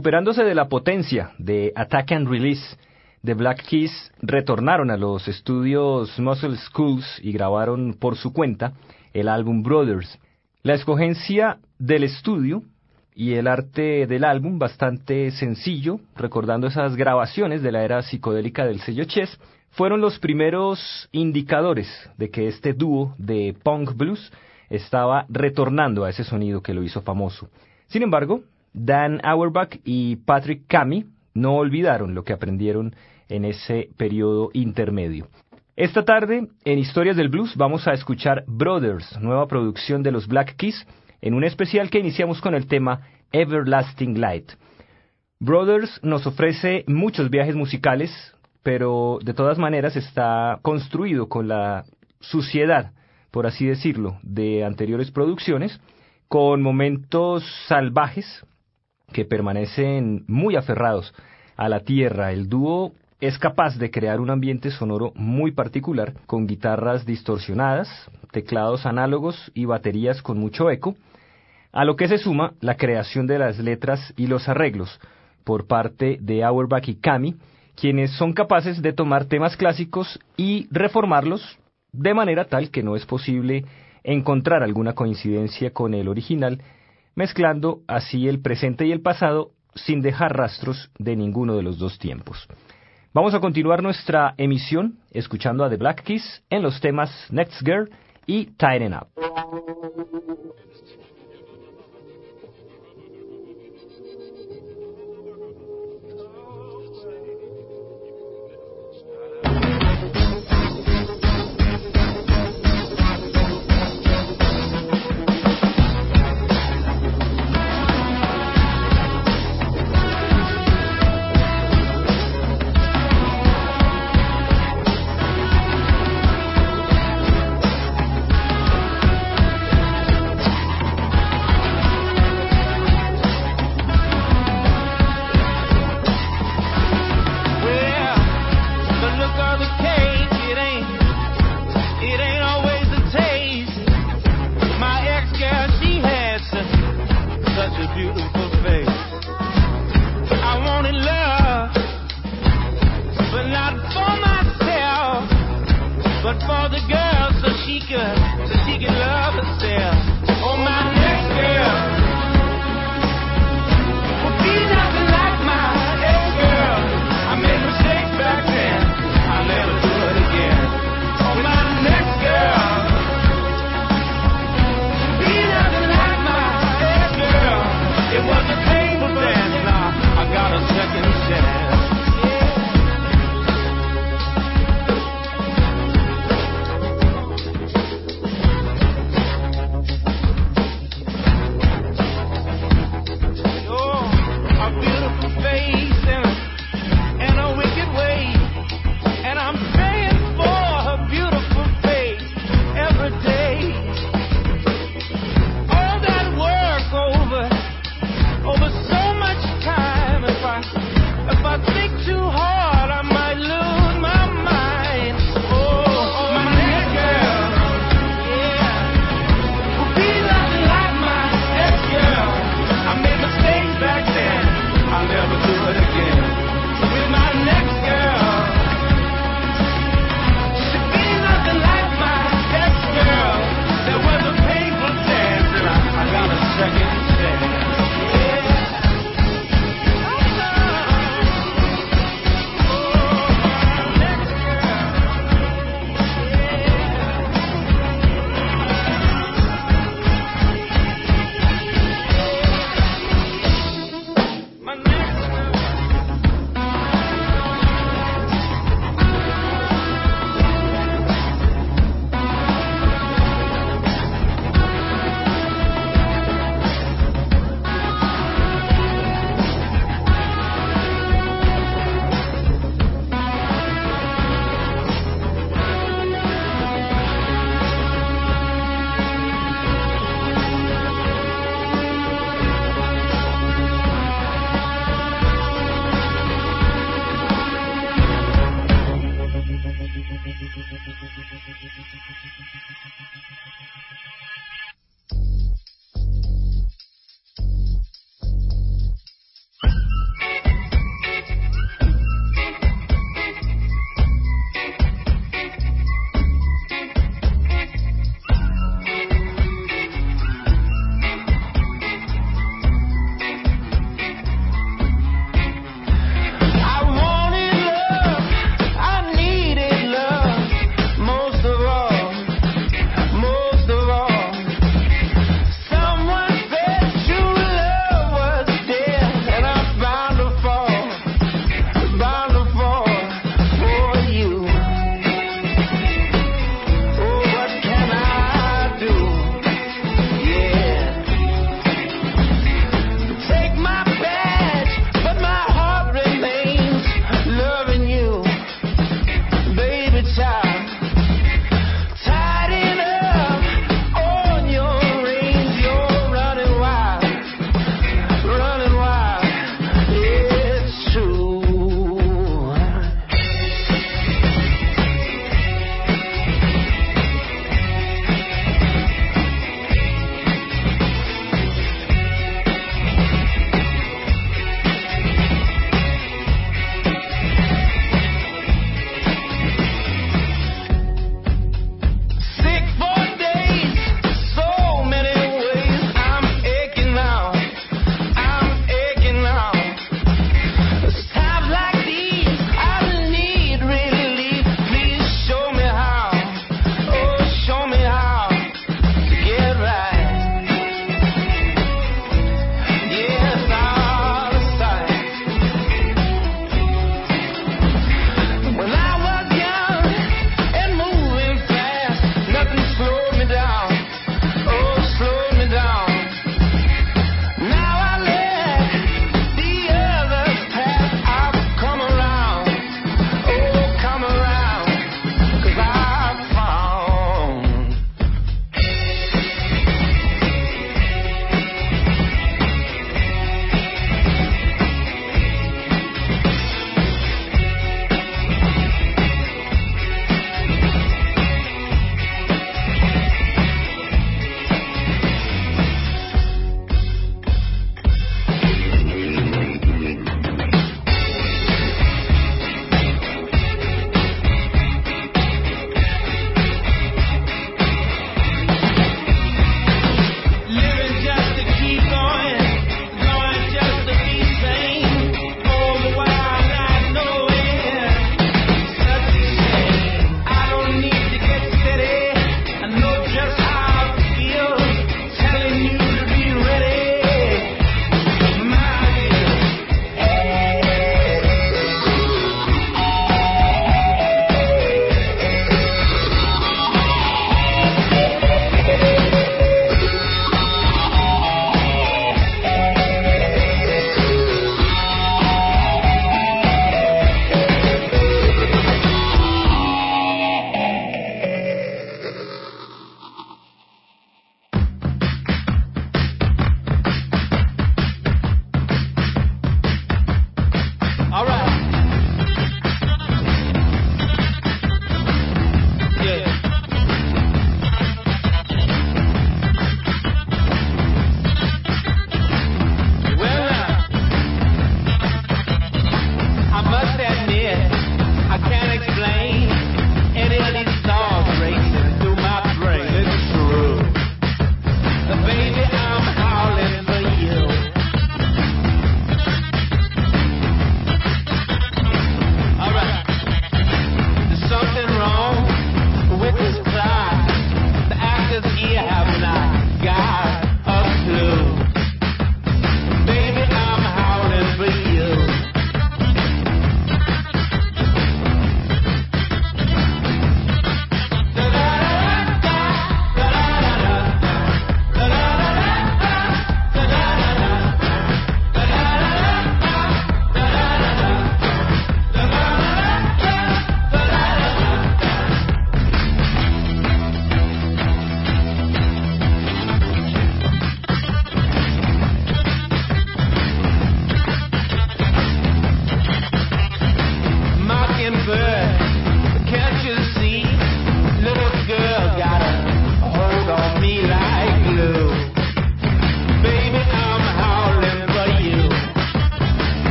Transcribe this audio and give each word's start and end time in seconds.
Recuperándose 0.00 0.44
de 0.44 0.54
la 0.54 0.70
potencia 0.70 1.32
de 1.36 1.74
Attack 1.76 2.12
and 2.12 2.26
Release, 2.26 2.78
The 3.22 3.34
Black 3.34 3.62
Keys 3.68 4.10
retornaron 4.22 4.90
a 4.90 4.96
los 4.96 5.28
estudios 5.28 6.18
Muscle 6.18 6.56
Schools 6.56 7.20
y 7.22 7.32
grabaron 7.32 7.92
por 8.00 8.16
su 8.16 8.32
cuenta 8.32 8.72
el 9.12 9.28
álbum 9.28 9.62
Brothers. 9.62 10.18
La 10.62 10.72
escogencia 10.72 11.58
del 11.78 12.04
estudio 12.04 12.62
y 13.14 13.34
el 13.34 13.46
arte 13.46 14.06
del 14.06 14.24
álbum 14.24 14.58
bastante 14.58 15.30
sencillo, 15.32 16.00
recordando 16.16 16.68
esas 16.68 16.96
grabaciones 16.96 17.60
de 17.60 17.70
la 17.70 17.84
era 17.84 18.00
psicodélica 18.00 18.64
del 18.64 18.80
sello 18.80 19.04
Chess, 19.04 19.38
fueron 19.68 20.00
los 20.00 20.18
primeros 20.18 21.10
indicadores 21.12 21.88
de 22.16 22.30
que 22.30 22.48
este 22.48 22.72
dúo 22.72 23.14
de 23.18 23.54
punk 23.62 23.94
blues 23.94 24.32
estaba 24.70 25.26
retornando 25.28 26.06
a 26.06 26.08
ese 26.08 26.24
sonido 26.24 26.62
que 26.62 26.72
lo 26.72 26.82
hizo 26.82 27.02
famoso. 27.02 27.50
Sin 27.88 28.02
embargo, 28.02 28.44
Dan 28.72 29.20
Auerbach 29.24 29.80
y 29.84 30.16
Patrick 30.16 30.66
Cami 30.66 31.06
no 31.34 31.56
olvidaron 31.56 32.14
lo 32.14 32.24
que 32.24 32.32
aprendieron 32.32 32.94
en 33.28 33.44
ese 33.44 33.90
periodo 33.96 34.50
intermedio. 34.52 35.28
Esta 35.76 36.04
tarde, 36.04 36.48
en 36.64 36.78
Historias 36.78 37.16
del 37.16 37.30
Blues, 37.30 37.56
vamos 37.56 37.88
a 37.88 37.92
escuchar 37.92 38.44
Brothers, 38.46 39.18
nueva 39.20 39.46
producción 39.46 40.02
de 40.02 40.12
los 40.12 40.26
Black 40.26 40.56
Keys, 40.56 40.86
en 41.22 41.34
un 41.34 41.44
especial 41.44 41.90
que 41.90 41.98
iniciamos 41.98 42.40
con 42.40 42.54
el 42.54 42.66
tema 42.66 43.00
Everlasting 43.32 44.20
Light. 44.20 44.52
Brothers 45.38 46.00
nos 46.02 46.26
ofrece 46.26 46.84
muchos 46.86 47.30
viajes 47.30 47.54
musicales, 47.54 48.12
pero 48.62 49.20
de 49.22 49.32
todas 49.32 49.58
maneras 49.58 49.96
está 49.96 50.58
construido 50.60 51.28
con 51.28 51.48
la 51.48 51.84
suciedad, 52.20 52.92
por 53.30 53.46
así 53.46 53.64
decirlo, 53.64 54.18
de 54.22 54.64
anteriores 54.64 55.10
producciones, 55.10 55.80
con 56.28 56.60
momentos 56.62 57.44
salvajes 57.68 58.44
que 59.12 59.24
permanecen 59.24 60.24
muy 60.26 60.56
aferrados 60.56 61.14
a 61.56 61.68
la 61.68 61.80
tierra. 61.80 62.32
El 62.32 62.48
dúo 62.48 62.92
es 63.20 63.38
capaz 63.38 63.76
de 63.76 63.90
crear 63.90 64.20
un 64.20 64.30
ambiente 64.30 64.70
sonoro 64.70 65.12
muy 65.14 65.52
particular, 65.52 66.14
con 66.26 66.46
guitarras 66.46 67.04
distorsionadas, 67.04 67.88
teclados 68.32 68.86
análogos 68.86 69.50
y 69.54 69.66
baterías 69.66 70.22
con 70.22 70.38
mucho 70.38 70.70
eco, 70.70 70.94
a 71.72 71.84
lo 71.84 71.96
que 71.96 72.08
se 72.08 72.18
suma 72.18 72.54
la 72.60 72.76
creación 72.76 73.26
de 73.26 73.38
las 73.38 73.58
letras 73.58 74.12
y 74.16 74.26
los 74.26 74.48
arreglos 74.48 74.98
por 75.44 75.66
parte 75.66 76.18
de 76.20 76.42
Auerbach 76.44 76.88
y 76.88 76.96
Kami, 76.96 77.36
quienes 77.76 78.12
son 78.12 78.32
capaces 78.32 78.82
de 78.82 78.92
tomar 78.92 79.26
temas 79.26 79.56
clásicos 79.56 80.18
y 80.36 80.66
reformarlos 80.70 81.58
de 81.92 82.14
manera 82.14 82.46
tal 82.46 82.70
que 82.70 82.82
no 82.82 82.96
es 82.96 83.04
posible 83.06 83.64
encontrar 84.02 84.62
alguna 84.62 84.94
coincidencia 84.94 85.72
con 85.72 85.94
el 85.94 86.08
original, 86.08 86.60
mezclando 87.14 87.80
así 87.86 88.28
el 88.28 88.40
presente 88.40 88.86
y 88.86 88.92
el 88.92 89.00
pasado 89.00 89.52
sin 89.74 90.00
dejar 90.00 90.36
rastros 90.36 90.90
de 90.98 91.16
ninguno 91.16 91.56
de 91.56 91.62
los 91.62 91.78
dos 91.78 91.98
tiempos. 91.98 92.48
Vamos 93.12 93.34
a 93.34 93.40
continuar 93.40 93.82
nuestra 93.82 94.34
emisión 94.36 94.98
escuchando 95.10 95.64
a 95.64 95.70
The 95.70 95.76
Black 95.76 96.04
Keys 96.04 96.44
en 96.48 96.62
los 96.62 96.80
temas 96.80 97.10
Next 97.30 97.60
Girl 97.64 97.90
y 98.26 98.46
Tighten 98.56 98.94
Up. 98.94 99.08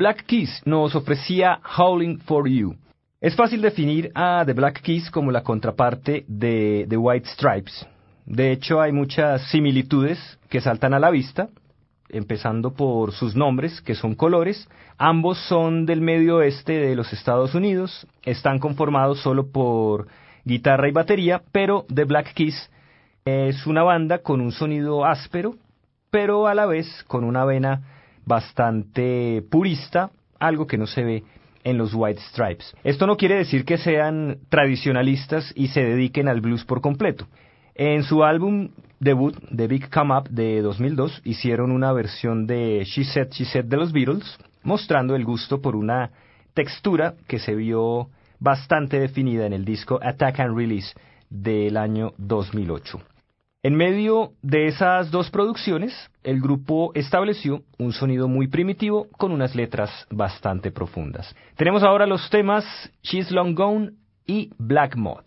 Black 0.00 0.24
Keys 0.24 0.62
nos 0.64 0.94
ofrecía 0.94 1.60
Howling 1.76 2.20
for 2.20 2.48
You. 2.48 2.74
Es 3.20 3.36
fácil 3.36 3.60
definir 3.60 4.10
a 4.14 4.44
The 4.46 4.54
Black 4.54 4.80
Keys 4.80 5.10
como 5.10 5.30
la 5.30 5.42
contraparte 5.42 6.24
de 6.26 6.86
The 6.88 6.96
White 6.96 7.28
Stripes. 7.28 7.86
De 8.24 8.50
hecho, 8.50 8.80
hay 8.80 8.92
muchas 8.92 9.50
similitudes 9.50 10.18
que 10.48 10.62
saltan 10.62 10.94
a 10.94 10.98
la 10.98 11.10
vista, 11.10 11.50
empezando 12.08 12.72
por 12.72 13.12
sus 13.12 13.36
nombres, 13.36 13.82
que 13.82 13.94
son 13.94 14.14
colores. 14.14 14.70
Ambos 14.96 15.36
son 15.48 15.84
del 15.84 16.00
medio 16.00 16.36
oeste 16.36 16.78
de 16.78 16.96
los 16.96 17.12
Estados 17.12 17.54
Unidos, 17.54 18.06
están 18.22 18.58
conformados 18.58 19.20
solo 19.20 19.48
por 19.52 20.08
guitarra 20.46 20.88
y 20.88 20.92
batería, 20.92 21.42
pero 21.52 21.84
The 21.94 22.04
Black 22.04 22.32
Keys 22.32 22.70
es 23.26 23.66
una 23.66 23.82
banda 23.82 24.20
con 24.20 24.40
un 24.40 24.52
sonido 24.52 25.04
áspero, 25.04 25.56
pero 26.10 26.46
a 26.46 26.54
la 26.54 26.64
vez 26.64 27.04
con 27.06 27.22
una 27.22 27.44
vena 27.44 27.99
bastante 28.24 29.42
purista, 29.50 30.10
algo 30.38 30.66
que 30.66 30.78
no 30.78 30.86
se 30.86 31.02
ve 31.02 31.24
en 31.64 31.78
los 31.78 31.94
White 31.94 32.20
Stripes. 32.30 32.74
Esto 32.84 33.06
no 33.06 33.16
quiere 33.16 33.36
decir 33.36 33.64
que 33.64 33.78
sean 33.78 34.38
tradicionalistas 34.48 35.52
y 35.54 35.68
se 35.68 35.84
dediquen 35.84 36.28
al 36.28 36.40
blues 36.40 36.64
por 36.64 36.80
completo. 36.80 37.26
En 37.74 38.02
su 38.02 38.24
álbum 38.24 38.70
debut, 38.98 39.36
The 39.54 39.66
Big 39.66 39.90
Come 39.90 40.16
Up 40.16 40.28
de 40.28 40.60
2002, 40.62 41.22
hicieron 41.24 41.70
una 41.70 41.92
versión 41.92 42.46
de 42.46 42.84
She 42.84 43.04
Said, 43.04 43.30
She 43.30 43.44
Said 43.44 43.64
de 43.64 43.76
los 43.76 43.92
Beatles, 43.92 44.38
mostrando 44.62 45.14
el 45.14 45.24
gusto 45.24 45.60
por 45.60 45.76
una 45.76 46.10
textura 46.54 47.14
que 47.26 47.38
se 47.38 47.54
vio 47.54 48.08
bastante 48.38 48.98
definida 48.98 49.46
en 49.46 49.52
el 49.52 49.64
disco 49.64 49.98
Attack 50.02 50.40
and 50.40 50.56
Release 50.56 50.94
del 51.28 51.76
año 51.76 52.12
2008. 52.18 53.00
En 53.62 53.74
medio 53.76 54.32
de 54.40 54.68
esas 54.68 55.10
dos 55.10 55.30
producciones, 55.30 55.92
el 56.22 56.40
grupo 56.40 56.92
estableció 56.94 57.62
un 57.78 57.92
sonido 57.92 58.26
muy 58.26 58.48
primitivo 58.48 59.08
con 59.18 59.32
unas 59.32 59.54
letras 59.54 59.90
bastante 60.10 60.70
profundas. 60.70 61.36
Tenemos 61.56 61.82
ahora 61.82 62.06
los 62.06 62.30
temas 62.30 62.64
She's 63.02 63.30
Long 63.30 63.54
Gone 63.54 63.90
y 64.26 64.50
Black 64.56 64.96
Mod. 64.96 65.24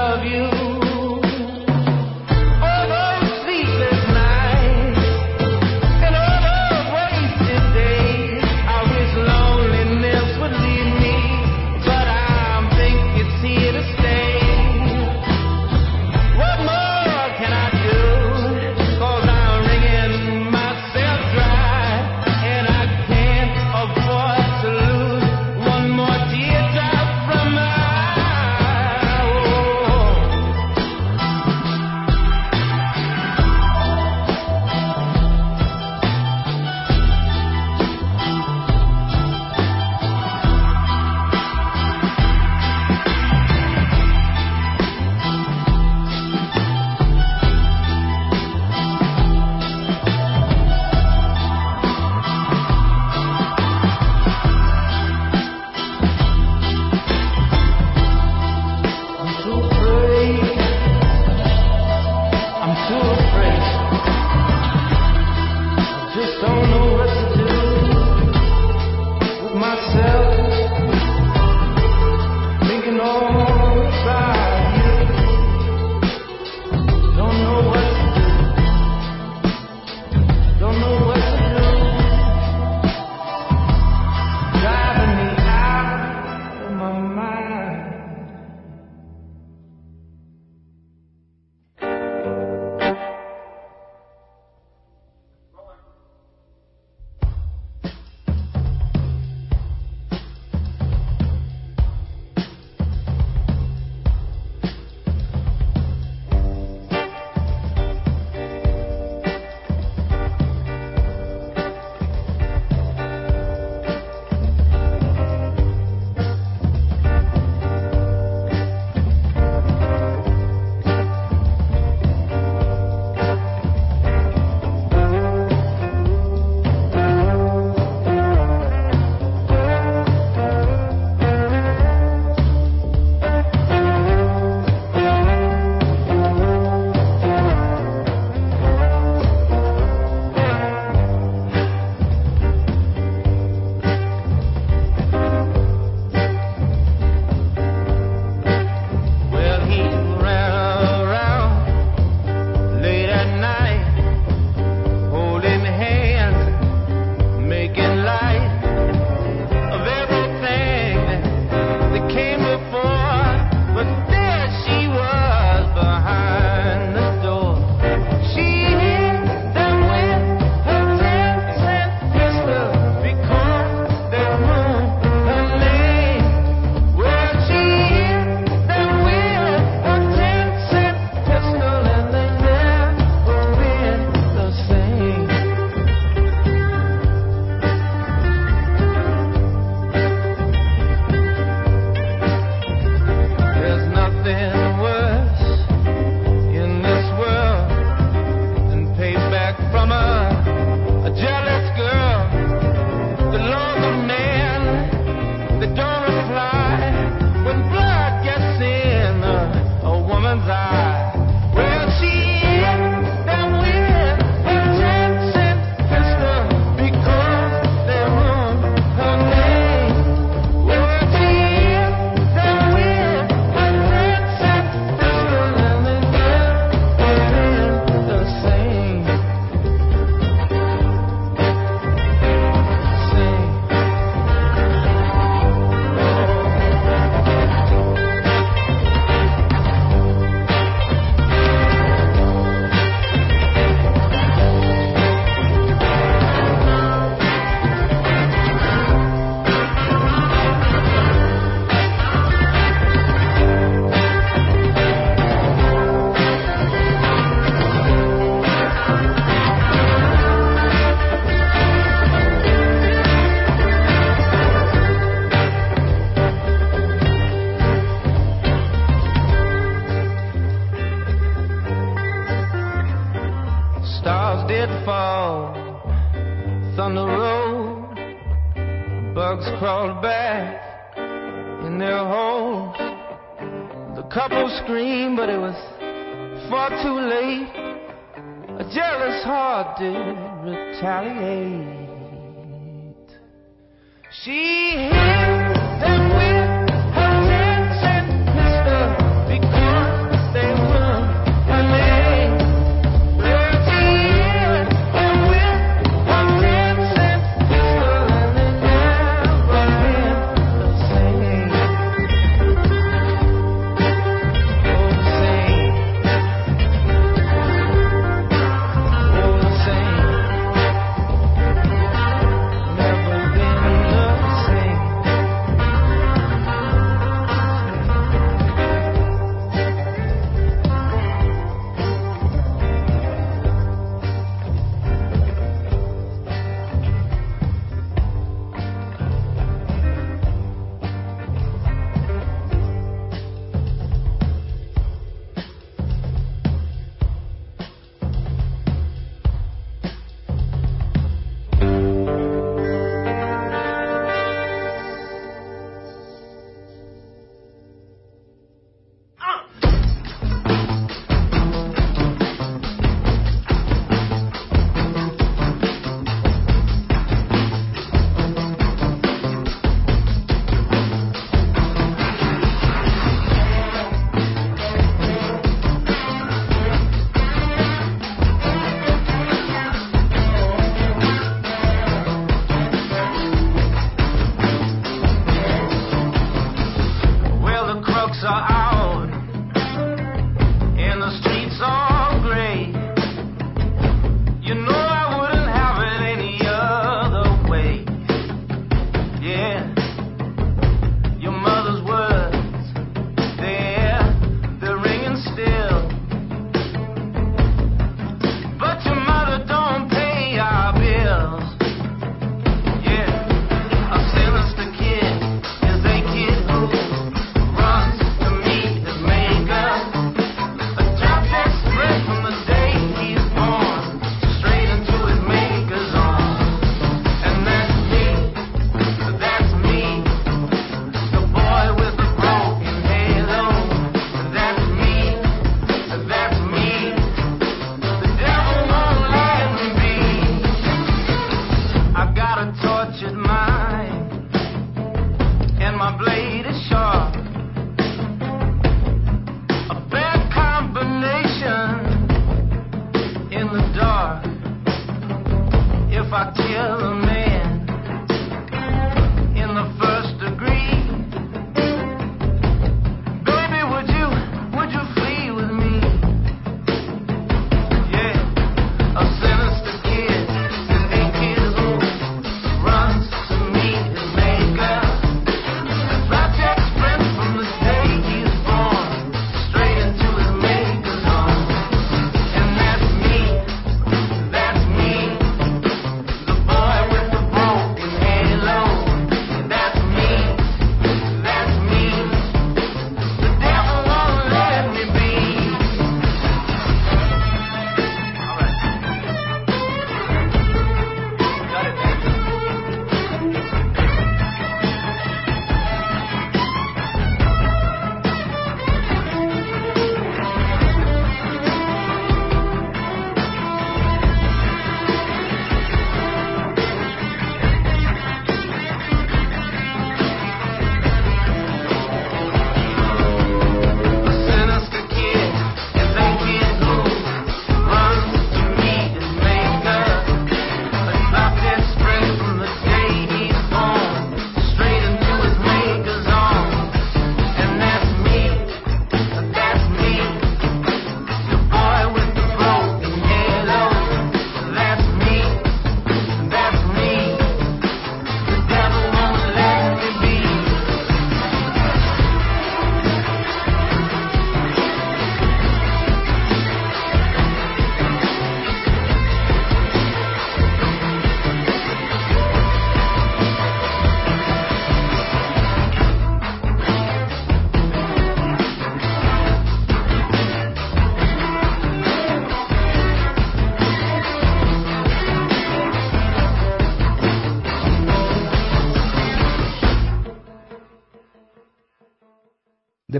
love 0.06 0.24
you. 0.24 0.65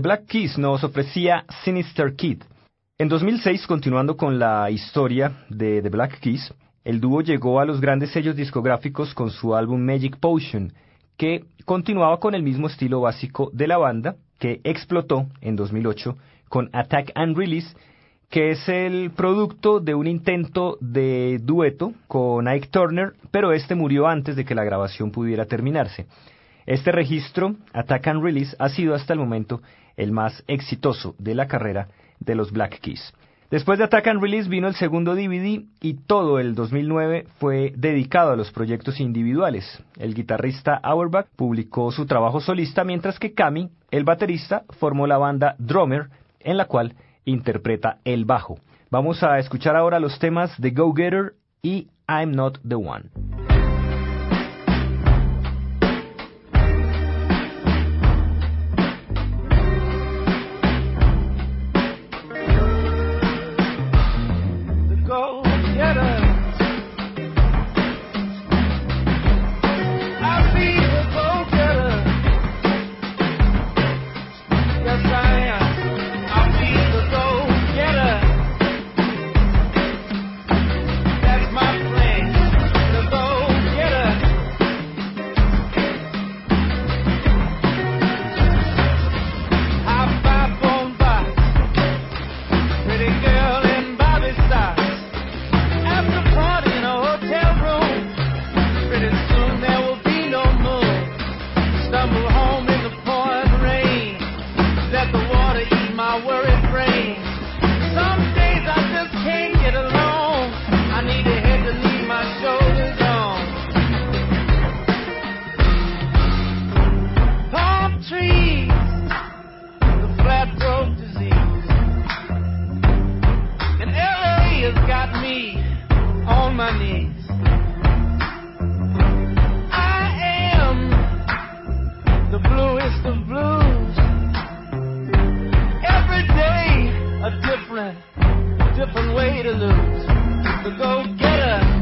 Black 0.07 0.27
Keys 0.27 0.57
nos 0.57 0.85
ofrecía 0.85 1.43
Sinister 1.65 2.15
Kid. 2.15 2.41
En 2.97 3.09
2006, 3.09 3.67
continuando 3.67 4.15
con 4.15 4.39
la 4.39 4.71
historia 4.71 5.43
de 5.49 5.81
The 5.81 5.89
Black 5.89 6.21
Keys, 6.21 6.53
el 6.85 7.01
dúo 7.01 7.19
llegó 7.19 7.59
a 7.59 7.65
los 7.65 7.81
grandes 7.81 8.11
sellos 8.11 8.33
discográficos 8.33 9.13
con 9.13 9.31
su 9.31 9.53
álbum 9.53 9.81
Magic 9.81 10.15
Potion, 10.17 10.71
que 11.17 11.43
continuaba 11.65 12.21
con 12.21 12.35
el 12.35 12.41
mismo 12.41 12.67
estilo 12.67 13.01
básico 13.01 13.49
de 13.51 13.67
la 13.67 13.77
banda, 13.77 14.15
que 14.39 14.61
explotó 14.63 15.27
en 15.41 15.57
2008 15.57 16.15
con 16.47 16.69
Attack 16.71 17.11
and 17.13 17.35
Release, 17.35 17.75
que 18.29 18.51
es 18.51 18.69
el 18.69 19.11
producto 19.11 19.81
de 19.81 19.93
un 19.93 20.07
intento 20.07 20.77
de 20.79 21.37
dueto 21.43 21.91
con 22.07 22.47
Ike 22.47 22.69
Turner, 22.69 23.11
pero 23.29 23.51
este 23.51 23.75
murió 23.75 24.07
antes 24.07 24.37
de 24.37 24.45
que 24.45 24.55
la 24.55 24.63
grabación 24.63 25.11
pudiera 25.11 25.47
terminarse. 25.47 26.07
Este 26.65 26.93
registro, 26.93 27.55
Attack 27.73 28.07
and 28.07 28.23
Release, 28.23 28.55
ha 28.57 28.69
sido 28.69 28.95
hasta 28.95 29.11
el 29.11 29.19
momento 29.19 29.61
el 29.97 30.11
más 30.11 30.43
exitoso 30.47 31.15
de 31.17 31.35
la 31.35 31.47
carrera 31.47 31.89
de 32.19 32.35
los 32.35 32.51
Black 32.51 32.79
Keys. 32.79 33.13
Después 33.49 33.79
de 33.79 33.85
Attack 33.85 34.07
and 34.07 34.21
Release 34.21 34.49
vino 34.49 34.67
el 34.67 34.75
segundo 34.75 35.15
DVD 35.15 35.63
y 35.81 35.93
todo 36.05 36.39
el 36.39 36.53
2009 36.53 37.27
fue 37.39 37.71
dedicado 37.77 38.31
a 38.31 38.35
los 38.35 38.51
proyectos 38.51 38.99
individuales. 38.99 39.81
El 39.97 40.13
guitarrista 40.13 40.75
Auerbach 40.83 41.27
publicó 41.35 41.91
su 41.91 42.05
trabajo 42.05 42.41
solista 42.41 42.83
mientras 42.83 43.19
que 43.19 43.33
Cami, 43.33 43.69
el 43.89 44.03
baterista, 44.03 44.63
formó 44.79 45.07
la 45.07 45.17
banda 45.17 45.55
Drummer 45.59 46.09
en 46.41 46.57
la 46.57 46.65
cual 46.65 46.95
interpreta 47.23 47.99
el 48.03 48.25
bajo. 48.25 48.59
Vamos 48.91 49.23
a 49.23 49.39
escuchar 49.39 49.77
ahora 49.77 50.01
los 50.01 50.19
temas 50.19 50.53
de 50.59 50.71
Go 50.71 50.93
Getter 50.93 51.33
y 51.61 51.87
I'm 52.07 52.31
Not 52.31 52.59
the 52.67 52.75
One. 52.75 53.36
one 138.97 139.13
way 139.13 139.43
to 139.43 139.51
lose. 139.51 140.07
The 140.63 140.75
go 140.75 141.05
getter. 141.19 141.76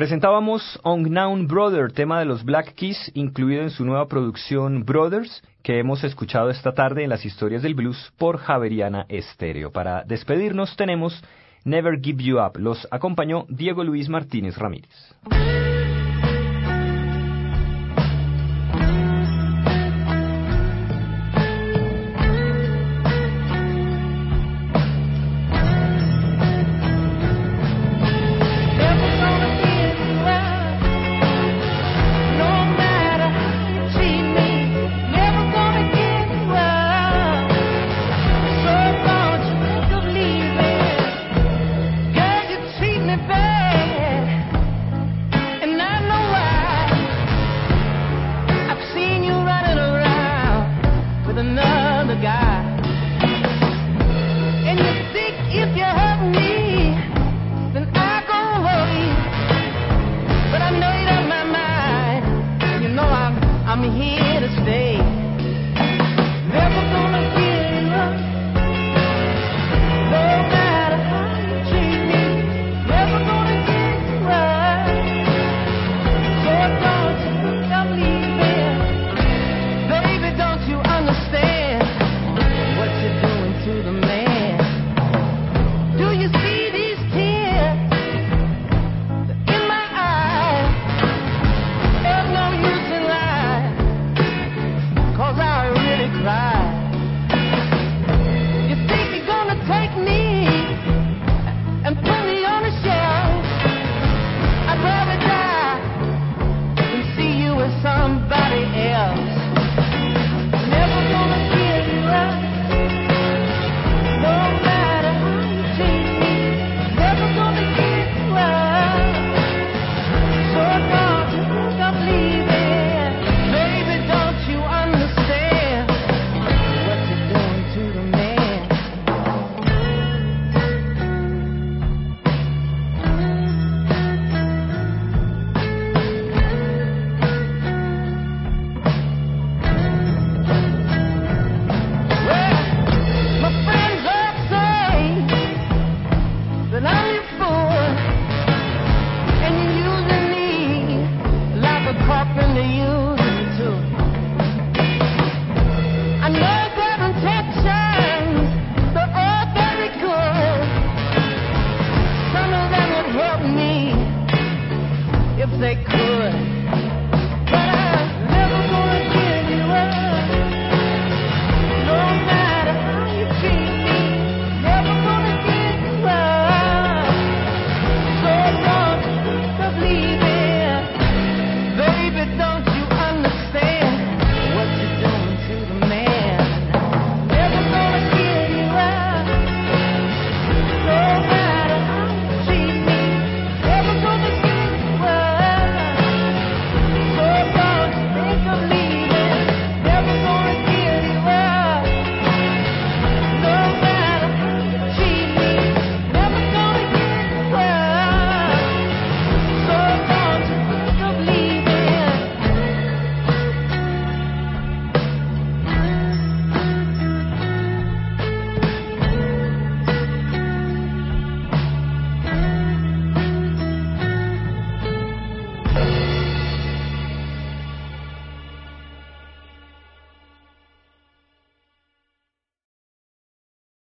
Presentábamos 0.00 0.80
Unknown 0.82 1.46
Brother, 1.46 1.92
tema 1.92 2.20
de 2.20 2.24
los 2.24 2.42
Black 2.42 2.72
Keys, 2.72 3.10
incluido 3.12 3.60
en 3.60 3.68
su 3.68 3.84
nueva 3.84 4.08
producción 4.08 4.82
Brothers, 4.86 5.42
que 5.62 5.78
hemos 5.78 6.02
escuchado 6.04 6.48
esta 6.48 6.72
tarde 6.72 7.04
en 7.04 7.10
las 7.10 7.26
historias 7.26 7.60
del 7.60 7.74
blues 7.74 8.10
por 8.16 8.38
Javeriana 8.38 9.04
Estéreo. 9.10 9.72
Para 9.72 10.02
despedirnos 10.04 10.74
tenemos 10.74 11.22
Never 11.64 12.00
Give 12.00 12.24
You 12.24 12.38
Up. 12.38 12.58
Los 12.58 12.88
acompañó 12.90 13.44
Diego 13.50 13.84
Luis 13.84 14.08
Martínez 14.08 14.56
Ramírez. 14.56 14.88